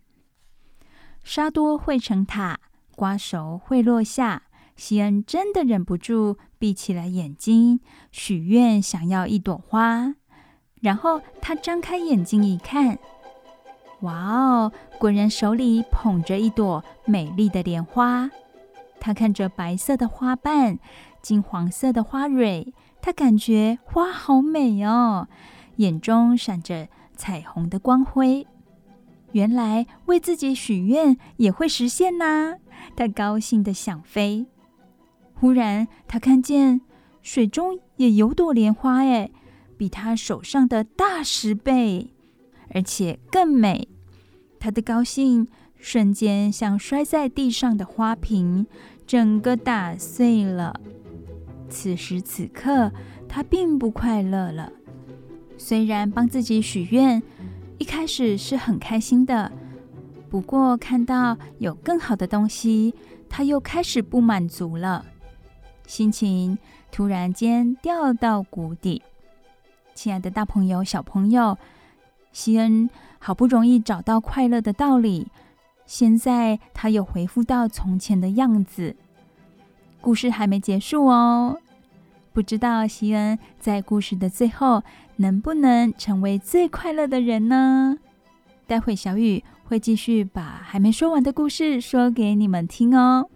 [1.24, 2.60] 沙多会成塔，
[2.96, 4.47] 瓜熟会落下。
[4.78, 10.16] 希恩真的忍不住闭起了眼睛，许愿想要一朵花。
[10.80, 13.00] 然后他张开眼睛一看，
[14.02, 18.30] 哇哦，果然手里捧着一朵美丽的莲花。
[19.00, 20.78] 他看着白色的花瓣，
[21.22, 22.74] 金黄色的花蕊。
[23.02, 25.28] 他感觉花好美哦，
[25.78, 28.46] 眼中闪着彩虹的光辉。
[29.32, 32.58] 原来为自己许愿也会实现呐！
[32.96, 34.46] 他高兴的想飞。
[35.40, 36.82] 忽然，他看见
[37.22, 39.30] 水中也有朵莲花，哎，
[39.78, 42.12] 比他手上的大十倍，
[42.70, 43.88] 而且更美。
[44.60, 48.66] 他的高兴瞬间像摔在地上的花瓶，
[49.06, 50.82] 整个打碎了。
[51.70, 52.92] 此时此刻，
[53.30, 54.72] 他并不快乐了。
[55.58, 57.22] 虽然帮自己许愿，
[57.78, 59.52] 一开始是很开心的，
[60.30, 62.96] 不过看到有更好的东西，
[63.30, 65.06] 他又开始不满足了，
[65.88, 66.56] 心情
[66.92, 69.02] 突然间掉到谷底。
[69.96, 71.58] 亲爱的大朋友、小朋友，
[72.32, 75.28] 希恩好不容易找到快乐的道理，
[75.88, 78.96] 现在他又恢复到从前的样子。
[80.00, 81.58] 故事还没结束哦，
[82.32, 84.84] 不知道希恩在故事的最后
[85.16, 87.98] 能不能成为最快乐的人呢？
[88.68, 93.30] 待会小雨会继续把还没说完的故事说给你们听哦。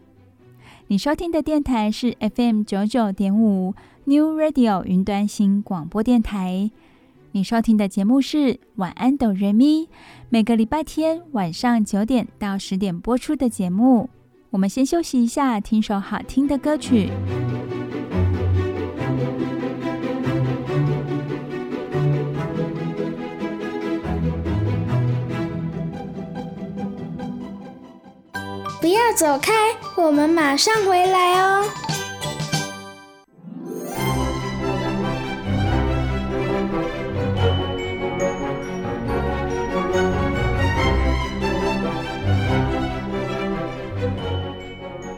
[0.92, 3.74] 你收听的电台是 FM 九九点五
[4.04, 6.70] New Radio 云端新广播电台。
[7.32, 9.88] 你收听的节目是晚安哆瑞咪，
[10.28, 14.10] 每个礼拜天晚上九点到十点播出的节目。
[14.50, 17.10] 我们先休息一下，听首好听的歌曲。
[28.82, 29.53] 不要走开，
[29.95, 31.63] 我们马上回来哦。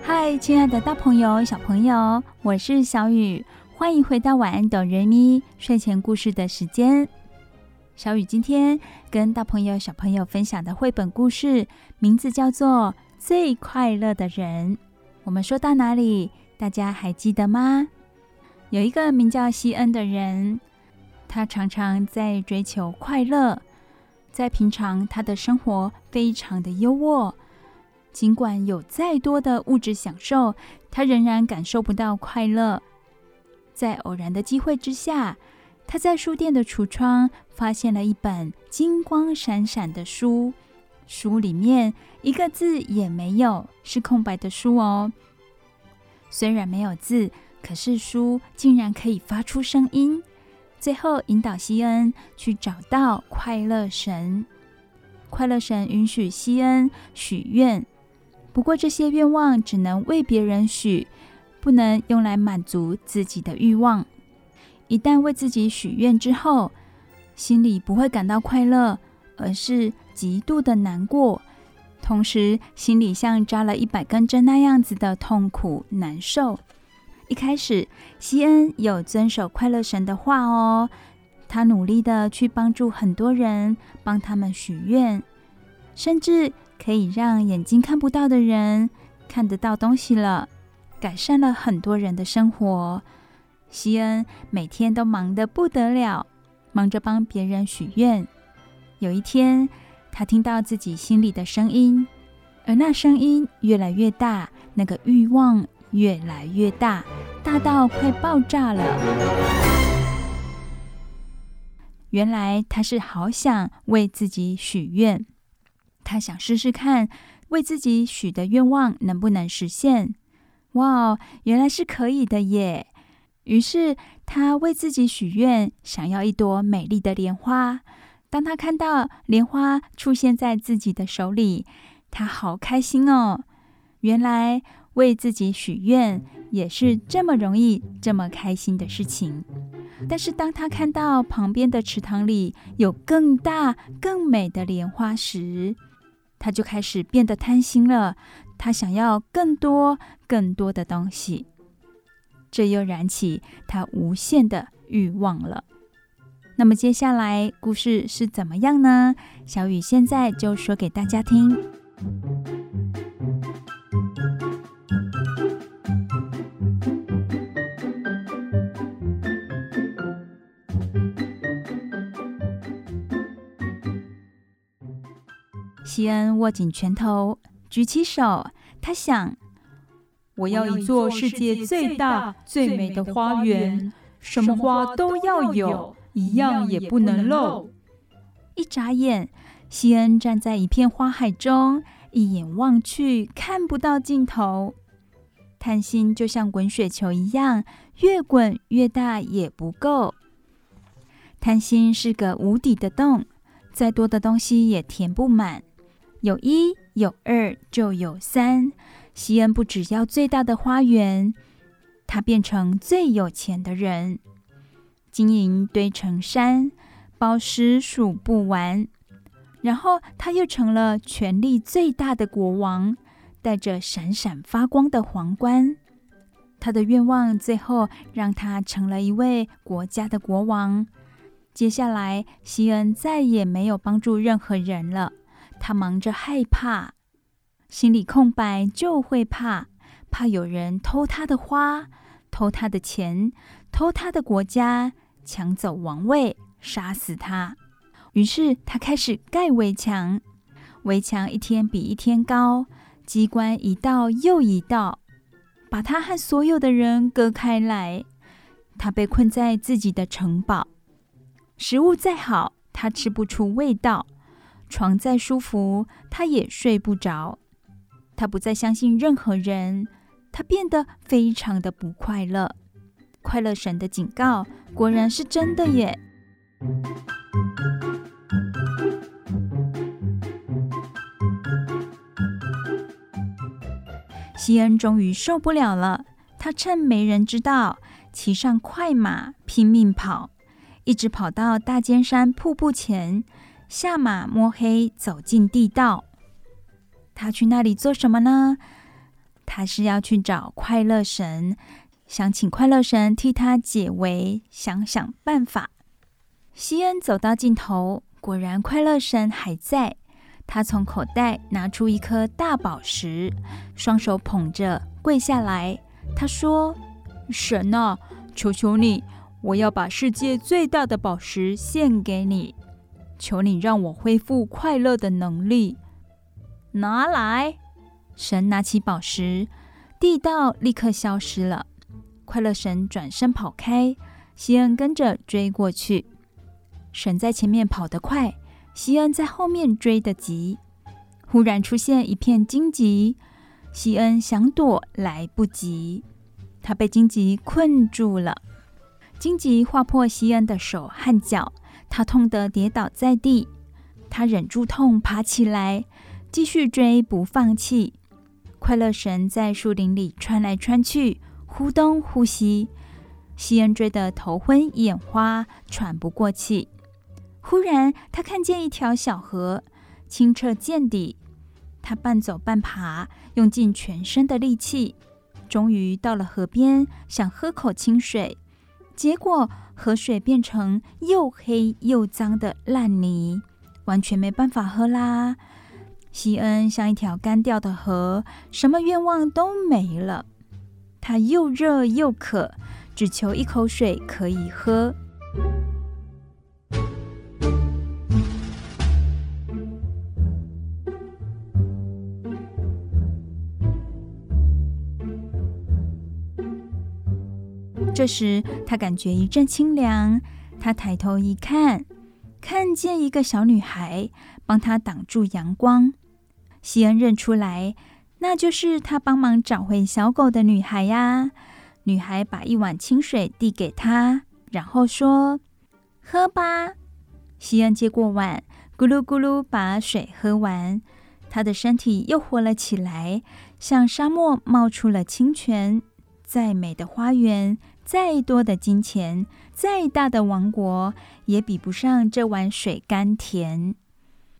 [0.03, 3.45] 嗨亲爱的大朋友、小朋友，我是小雨，
[3.77, 7.07] 欢迎回到晚安哆瑞咪睡前故事的时间。
[7.95, 8.77] 小雨今天
[9.09, 11.65] 跟大朋友、小朋友分享的绘本故事，
[11.99, 12.93] 名字叫做
[13.25, 14.75] 《最快乐的人》。
[15.23, 16.29] 我们说到哪里？
[16.57, 17.87] 大家还记得吗？
[18.69, 20.59] 有一个名叫西恩的人，
[21.29, 23.61] 他常常在追求快乐，
[24.33, 27.33] 在平常他的生活非常的优渥。
[28.11, 30.53] 尽管有再多的物质享受，
[30.91, 32.83] 他仍然感受不到快乐。
[33.73, 35.37] 在偶然的机会之下，
[35.87, 40.51] 他在书店的橱窗发现了一本金光闪闪的书，
[41.15, 41.93] 书里面
[42.23, 45.13] 一个字也没有，是空白的书哦。
[46.31, 47.29] 虽然没有字，
[47.61, 50.23] 可是书竟然可以发出声音，
[50.79, 54.43] 最后引导西恩去找到快乐神。
[55.29, 57.85] 快乐神允许西恩许愿。
[58.51, 61.07] 不过这些愿望只能为别人许，
[61.61, 64.03] 不能用来满足自己的欲望。
[64.87, 66.71] 一旦为自己许愿之后，
[67.35, 68.97] 心里不会感到快乐，
[69.37, 71.41] 而是极度的难过，
[72.01, 76.59] 同时心里像扎了一百根针那样子的痛苦难受。
[77.27, 77.87] 一开始，
[78.19, 80.89] 西恩有遵守快乐神的话哦，
[81.47, 85.21] 他努力的去帮助很多人，帮他们许愿，
[85.95, 86.53] 甚至。
[86.83, 88.89] 可以让眼睛看不到的人
[89.29, 90.49] 看得到东西了，
[90.99, 93.01] 改善了很多人的生活。
[93.69, 96.25] 西恩每天都忙得不得了，
[96.73, 98.27] 忙着帮别人许愿。
[98.99, 99.69] 有一天，
[100.15, 102.07] 他听到自己心里的声音，
[102.67, 107.03] 而那声音越来越大，那个欲望越来越大，
[107.43, 108.83] 大到快爆炸了。
[112.11, 115.25] 原来他是好想为自己许愿。
[116.03, 117.09] 他想试试看，
[117.47, 120.13] 为自己许的愿望能不能实现。
[120.73, 122.85] 哇哦，原来是可以的耶！
[123.45, 123.97] 于是
[124.27, 127.81] 他为自己许愿，想要一朵美丽的莲花。
[128.33, 131.67] 当他看到莲花出现在自己的手里，
[132.09, 133.43] 他好开心哦！
[133.99, 134.63] 原来
[134.95, 139.45] 为自己许愿也是这么容易、这么开心的事情。
[140.09, 145.75] 但是当他看到旁边的池塘里有更大、更美的莲花时，
[146.39, 148.17] 他就开始变得贪心了。
[148.57, 151.45] 他想要更多、更多的东西，
[152.49, 155.63] 这又燃起他无限的欲望了。
[156.55, 159.15] 那么接下来故事是怎么样呢？
[159.45, 161.57] 小雨现在就说给大家听。
[175.85, 177.37] 西恩握紧拳头，
[177.69, 178.47] 举起手，
[178.81, 179.35] 他想
[180.37, 187.69] ：“我要一座世界最大、最美的花园，什么花都要有，一样也不能漏。”
[188.55, 189.29] 一眨眼，
[189.69, 194.75] 西恩站在一片花海中，一眼望去，看不到尽头。
[195.59, 197.63] 贪心就像滚雪球一样，
[198.01, 200.13] 越滚越大也不够。
[201.39, 203.25] 贪心是个无底的洞，
[203.71, 205.63] 再多的东西也填不满。
[206.21, 208.71] 有一有二就有三，
[209.13, 211.33] 西恩不只要最大的花园，
[212.05, 214.19] 他变成最有钱的人，
[215.13, 216.71] 金银堆成山，
[217.19, 218.87] 宝石数不完。
[219.61, 222.97] 然后他又成了权力最大的国王，
[223.39, 225.77] 戴着闪闪发光的皇冠。
[226.59, 230.87] 他的愿望最后让他成了一位国家的国王。
[231.53, 235.13] 接下来，西恩再也没有帮助任何人了。
[235.59, 236.93] 他忙着害怕，
[237.69, 239.67] 心里空白就会怕，
[240.09, 241.85] 怕有人偷他的花，
[242.31, 243.31] 偷他的钱，
[243.71, 244.93] 偷他的国家，
[245.23, 247.55] 抢走王位，杀死他。
[248.13, 250.21] 于是他开始盖围墙，
[250.83, 252.65] 围墙一天比一天高，
[253.05, 254.99] 机关一道又一道，
[255.69, 258.03] 把他和所有的人隔开来。
[258.77, 260.67] 他被困在自己的城堡，
[261.57, 264.05] 食物再好，他吃不出味道。
[264.69, 267.37] 床再舒服，他也睡不着。
[268.15, 269.87] 他不再相信任何人，
[270.31, 272.55] 他变得非常的不快乐。
[273.23, 274.45] 快乐神的警告
[274.75, 275.97] 果然是真的耶！
[284.37, 286.05] 西恩终于受不了了，
[286.37, 287.79] 他趁没人知道，
[288.11, 290.29] 骑上快马拼命跑，
[290.83, 293.23] 一直跑到大尖山瀑布前。
[293.69, 296.03] 下马摸黑走进地道，
[297.15, 298.57] 他去那里做什么呢？
[299.45, 301.57] 他是要去找快乐神，
[302.13, 305.71] 想请快乐神替他解围，想想办法。
[306.53, 309.95] 西恩走到尽头，果然快乐神还在。
[310.45, 313.33] 他从口袋拿出一颗大宝石，
[313.75, 315.75] 双手捧着跪下来。
[316.15, 316.75] 他说
[317.33, 317.97] ：“神啊，
[318.35, 319.03] 求求你，
[319.41, 322.53] 我要把世界最大的宝石献给你。”
[323.17, 325.79] 求你让我恢复快乐的能力，
[326.73, 327.57] 拿来！
[328.15, 329.47] 神拿起宝石，
[329.99, 331.65] 地道立刻消失了。
[332.25, 333.95] 快乐神转身跑开，
[334.35, 336.05] 西恩跟着追过去。
[336.91, 338.35] 神在前面跑得快，
[338.73, 340.57] 西恩在后面追得急。
[341.27, 343.17] 忽然出现一片荆棘，
[343.71, 346.03] 西恩想躲来不及，
[346.61, 348.37] 他被荆棘困住了。
[349.17, 351.53] 荆棘划破西恩的手和脚。
[351.95, 353.47] 他痛得跌倒在地，
[354.09, 355.85] 他忍住痛爬起来，
[356.31, 357.93] 继续追不放弃。
[358.57, 361.21] 快乐神在树林里穿来穿去，
[361.55, 362.67] 忽东忽西，
[363.35, 366.67] 西恩追得头昏眼花，喘不过气。
[367.41, 369.63] 忽然，他看见一条小河，
[370.07, 371.15] 清澈见底。
[371.79, 374.95] 他半走半爬，用尽全身的力气，
[375.47, 378.35] 终于到了河边，想喝口清水，
[378.95, 383.39] 结果，河水变成又黑又脏的烂泥，
[383.85, 385.35] 完全没办法喝啦。
[386.11, 390.25] 西恩像一条干掉的河，什么愿望都没了。
[391.05, 392.49] 他又热又渴，
[392.95, 394.95] 只求一口水可以喝。
[407.93, 410.21] 这时，他感觉一阵清凉。
[410.57, 411.83] 他抬头一看，
[412.39, 414.09] 看见一个小女孩
[414.45, 415.93] 帮他挡住阳光。
[416.61, 417.75] 西恩认出来，
[418.23, 421.31] 那就是他帮忙找回小狗的女孩呀。
[421.83, 425.41] 女孩把一碗清水递给他，然后说
[426.01, 426.71] ：“喝吧。”
[427.37, 428.41] 西恩接过碗，
[428.77, 430.81] 咕噜咕噜把水喝完，
[431.29, 433.21] 他的身体又活了起来，
[433.59, 435.81] 像沙漠冒出了清泉。
[436.23, 440.93] 再美的花园，再多的金钱，再大的王国，
[441.25, 443.75] 也比不上这碗水甘甜。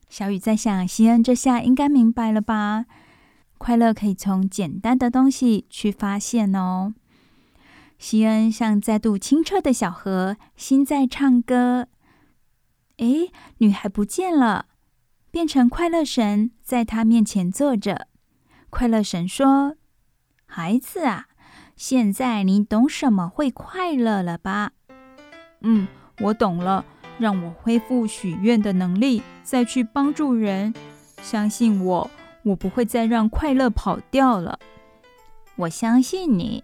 [0.08, 2.86] 小雨在想，西恩这下应该明白了吧？
[3.64, 6.94] 快乐可以从简单的东西去发现哦。
[7.98, 11.88] 西恩像再度清澈的小河，心在唱歌。
[12.98, 14.66] 哎，女孩不见了，
[15.32, 18.10] 变成快乐神在她面前坐着。
[18.70, 19.78] 快乐神说
[20.46, 21.28] ：“孩子啊，
[21.78, 24.74] 现在你懂什么会快乐了吧
[25.64, 25.88] ？”“嗯，
[26.20, 26.84] 我懂了。
[27.18, 30.74] 让我恢复许愿的能力，再去帮助人。
[31.22, 32.12] 相信我，
[32.44, 34.60] 我不会再让快乐跑掉了。
[35.58, 36.64] ”“我相信你，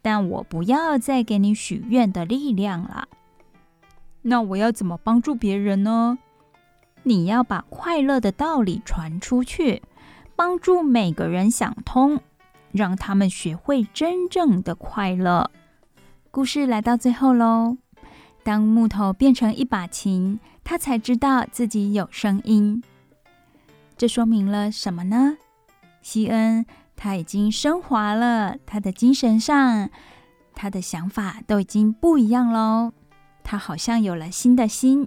[0.00, 3.08] 但我不要再给你许愿的力量了。”
[4.22, 6.18] 那我要怎么帮助别人呢？
[7.02, 9.82] 你要把快乐的道理传出去，
[10.36, 12.20] 帮助每个人想通，
[12.70, 15.50] 让他们学会真正的快乐。
[16.30, 17.76] 故事来到最后喽，
[18.44, 22.82] 当木头变成一把琴，他才知道自己有声音。
[24.02, 25.36] 这说明了什么呢？
[26.00, 29.90] 西恩他已经升华了，他的精神上，
[30.56, 32.92] 他的想法都已经不一样喽。
[33.44, 35.06] 他好像有了新的心，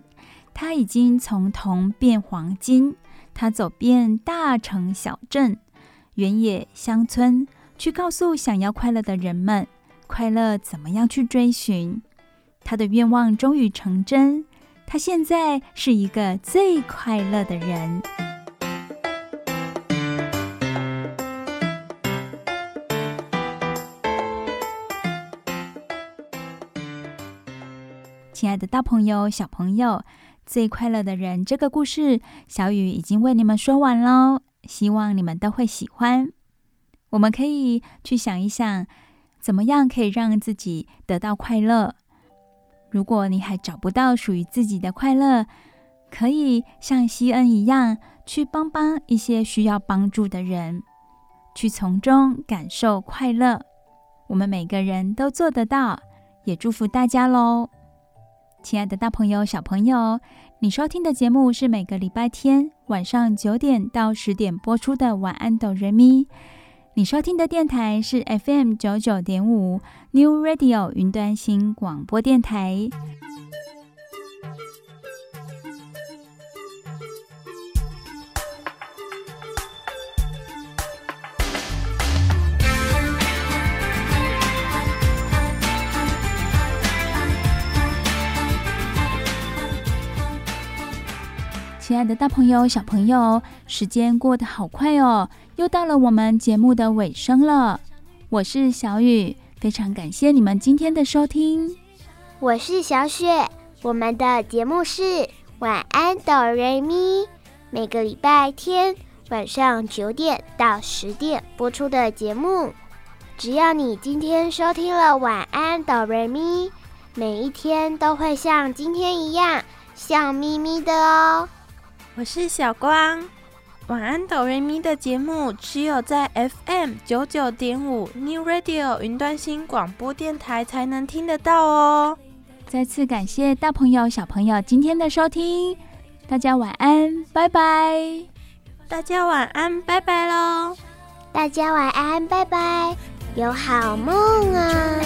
[0.53, 2.95] 他已经从铜变黄金。
[3.33, 5.57] 他走遍大城小镇、
[6.13, 7.45] 原野乡村，
[7.77, 9.67] 去告诉想要快乐的人们，
[10.07, 12.01] 快乐怎么样去追寻。
[12.63, 14.45] 他的愿望终于成真，
[14.87, 18.01] 他现在是一个最快乐的人。
[28.45, 30.03] 亲爱的大朋友、小朋友，
[30.45, 34.39] 最快乐的人这个故事，小雨已经为你们说完喽。
[34.65, 36.31] 希望你们都会喜欢。
[37.09, 38.85] 我们可以去想一想，
[39.39, 41.95] 怎么样可以让自己得到快乐。
[42.91, 45.47] 如果你还找不到属于自己的快乐，
[46.11, 50.83] 可以像西恩一样，去帮帮一些需要帮助的人，
[51.55, 53.59] 去从中感受快乐。
[54.27, 55.99] 我们每个人都做得到，
[56.43, 57.67] 也祝福大家喽。
[58.65, 60.19] 亲爱的大朋友、小朋友，
[60.57, 66.23] 你收听的节目是每个礼拜天晚上九点到十点播出的《晚安，哆瑞咪》。
[66.95, 72.89] 你收听的电台是 FM 九九点五 New Radio 云端新广播电台。
[91.87, 97.79] 亲爱的大朋友、小朋友，时间过得好快哦，又到了我们节目的尾声了。
[98.29, 101.77] 我是小雨，非常感谢你们今天的收听。
[102.39, 103.47] 我是小雪，
[103.83, 105.29] 我们的节目是
[105.59, 107.27] 晚安哆瑞咪，
[107.69, 108.95] 每个礼拜天
[109.29, 112.73] 晚上九点到十点播出的节目。
[113.37, 116.71] 只要你今天收听了晚安哆瑞咪，
[117.13, 119.63] 每一天都会像今天一样
[119.93, 121.47] 笑眯眯的哦。
[122.17, 123.21] 我是小光，
[123.87, 126.31] 晚安哆瑞咪的节目只有在
[126.65, 132.17] FM 九九点五 New Radio 云端新广播电台才能听得到哦。
[132.67, 135.77] 再次感谢大朋友小朋友今天的收听，
[136.25, 137.99] 大家晚安，拜拜。
[138.87, 140.73] 大家晚安，拜拜喽。
[141.33, 142.95] 大家晚安，拜拜，
[143.35, 145.01] 有好梦啊。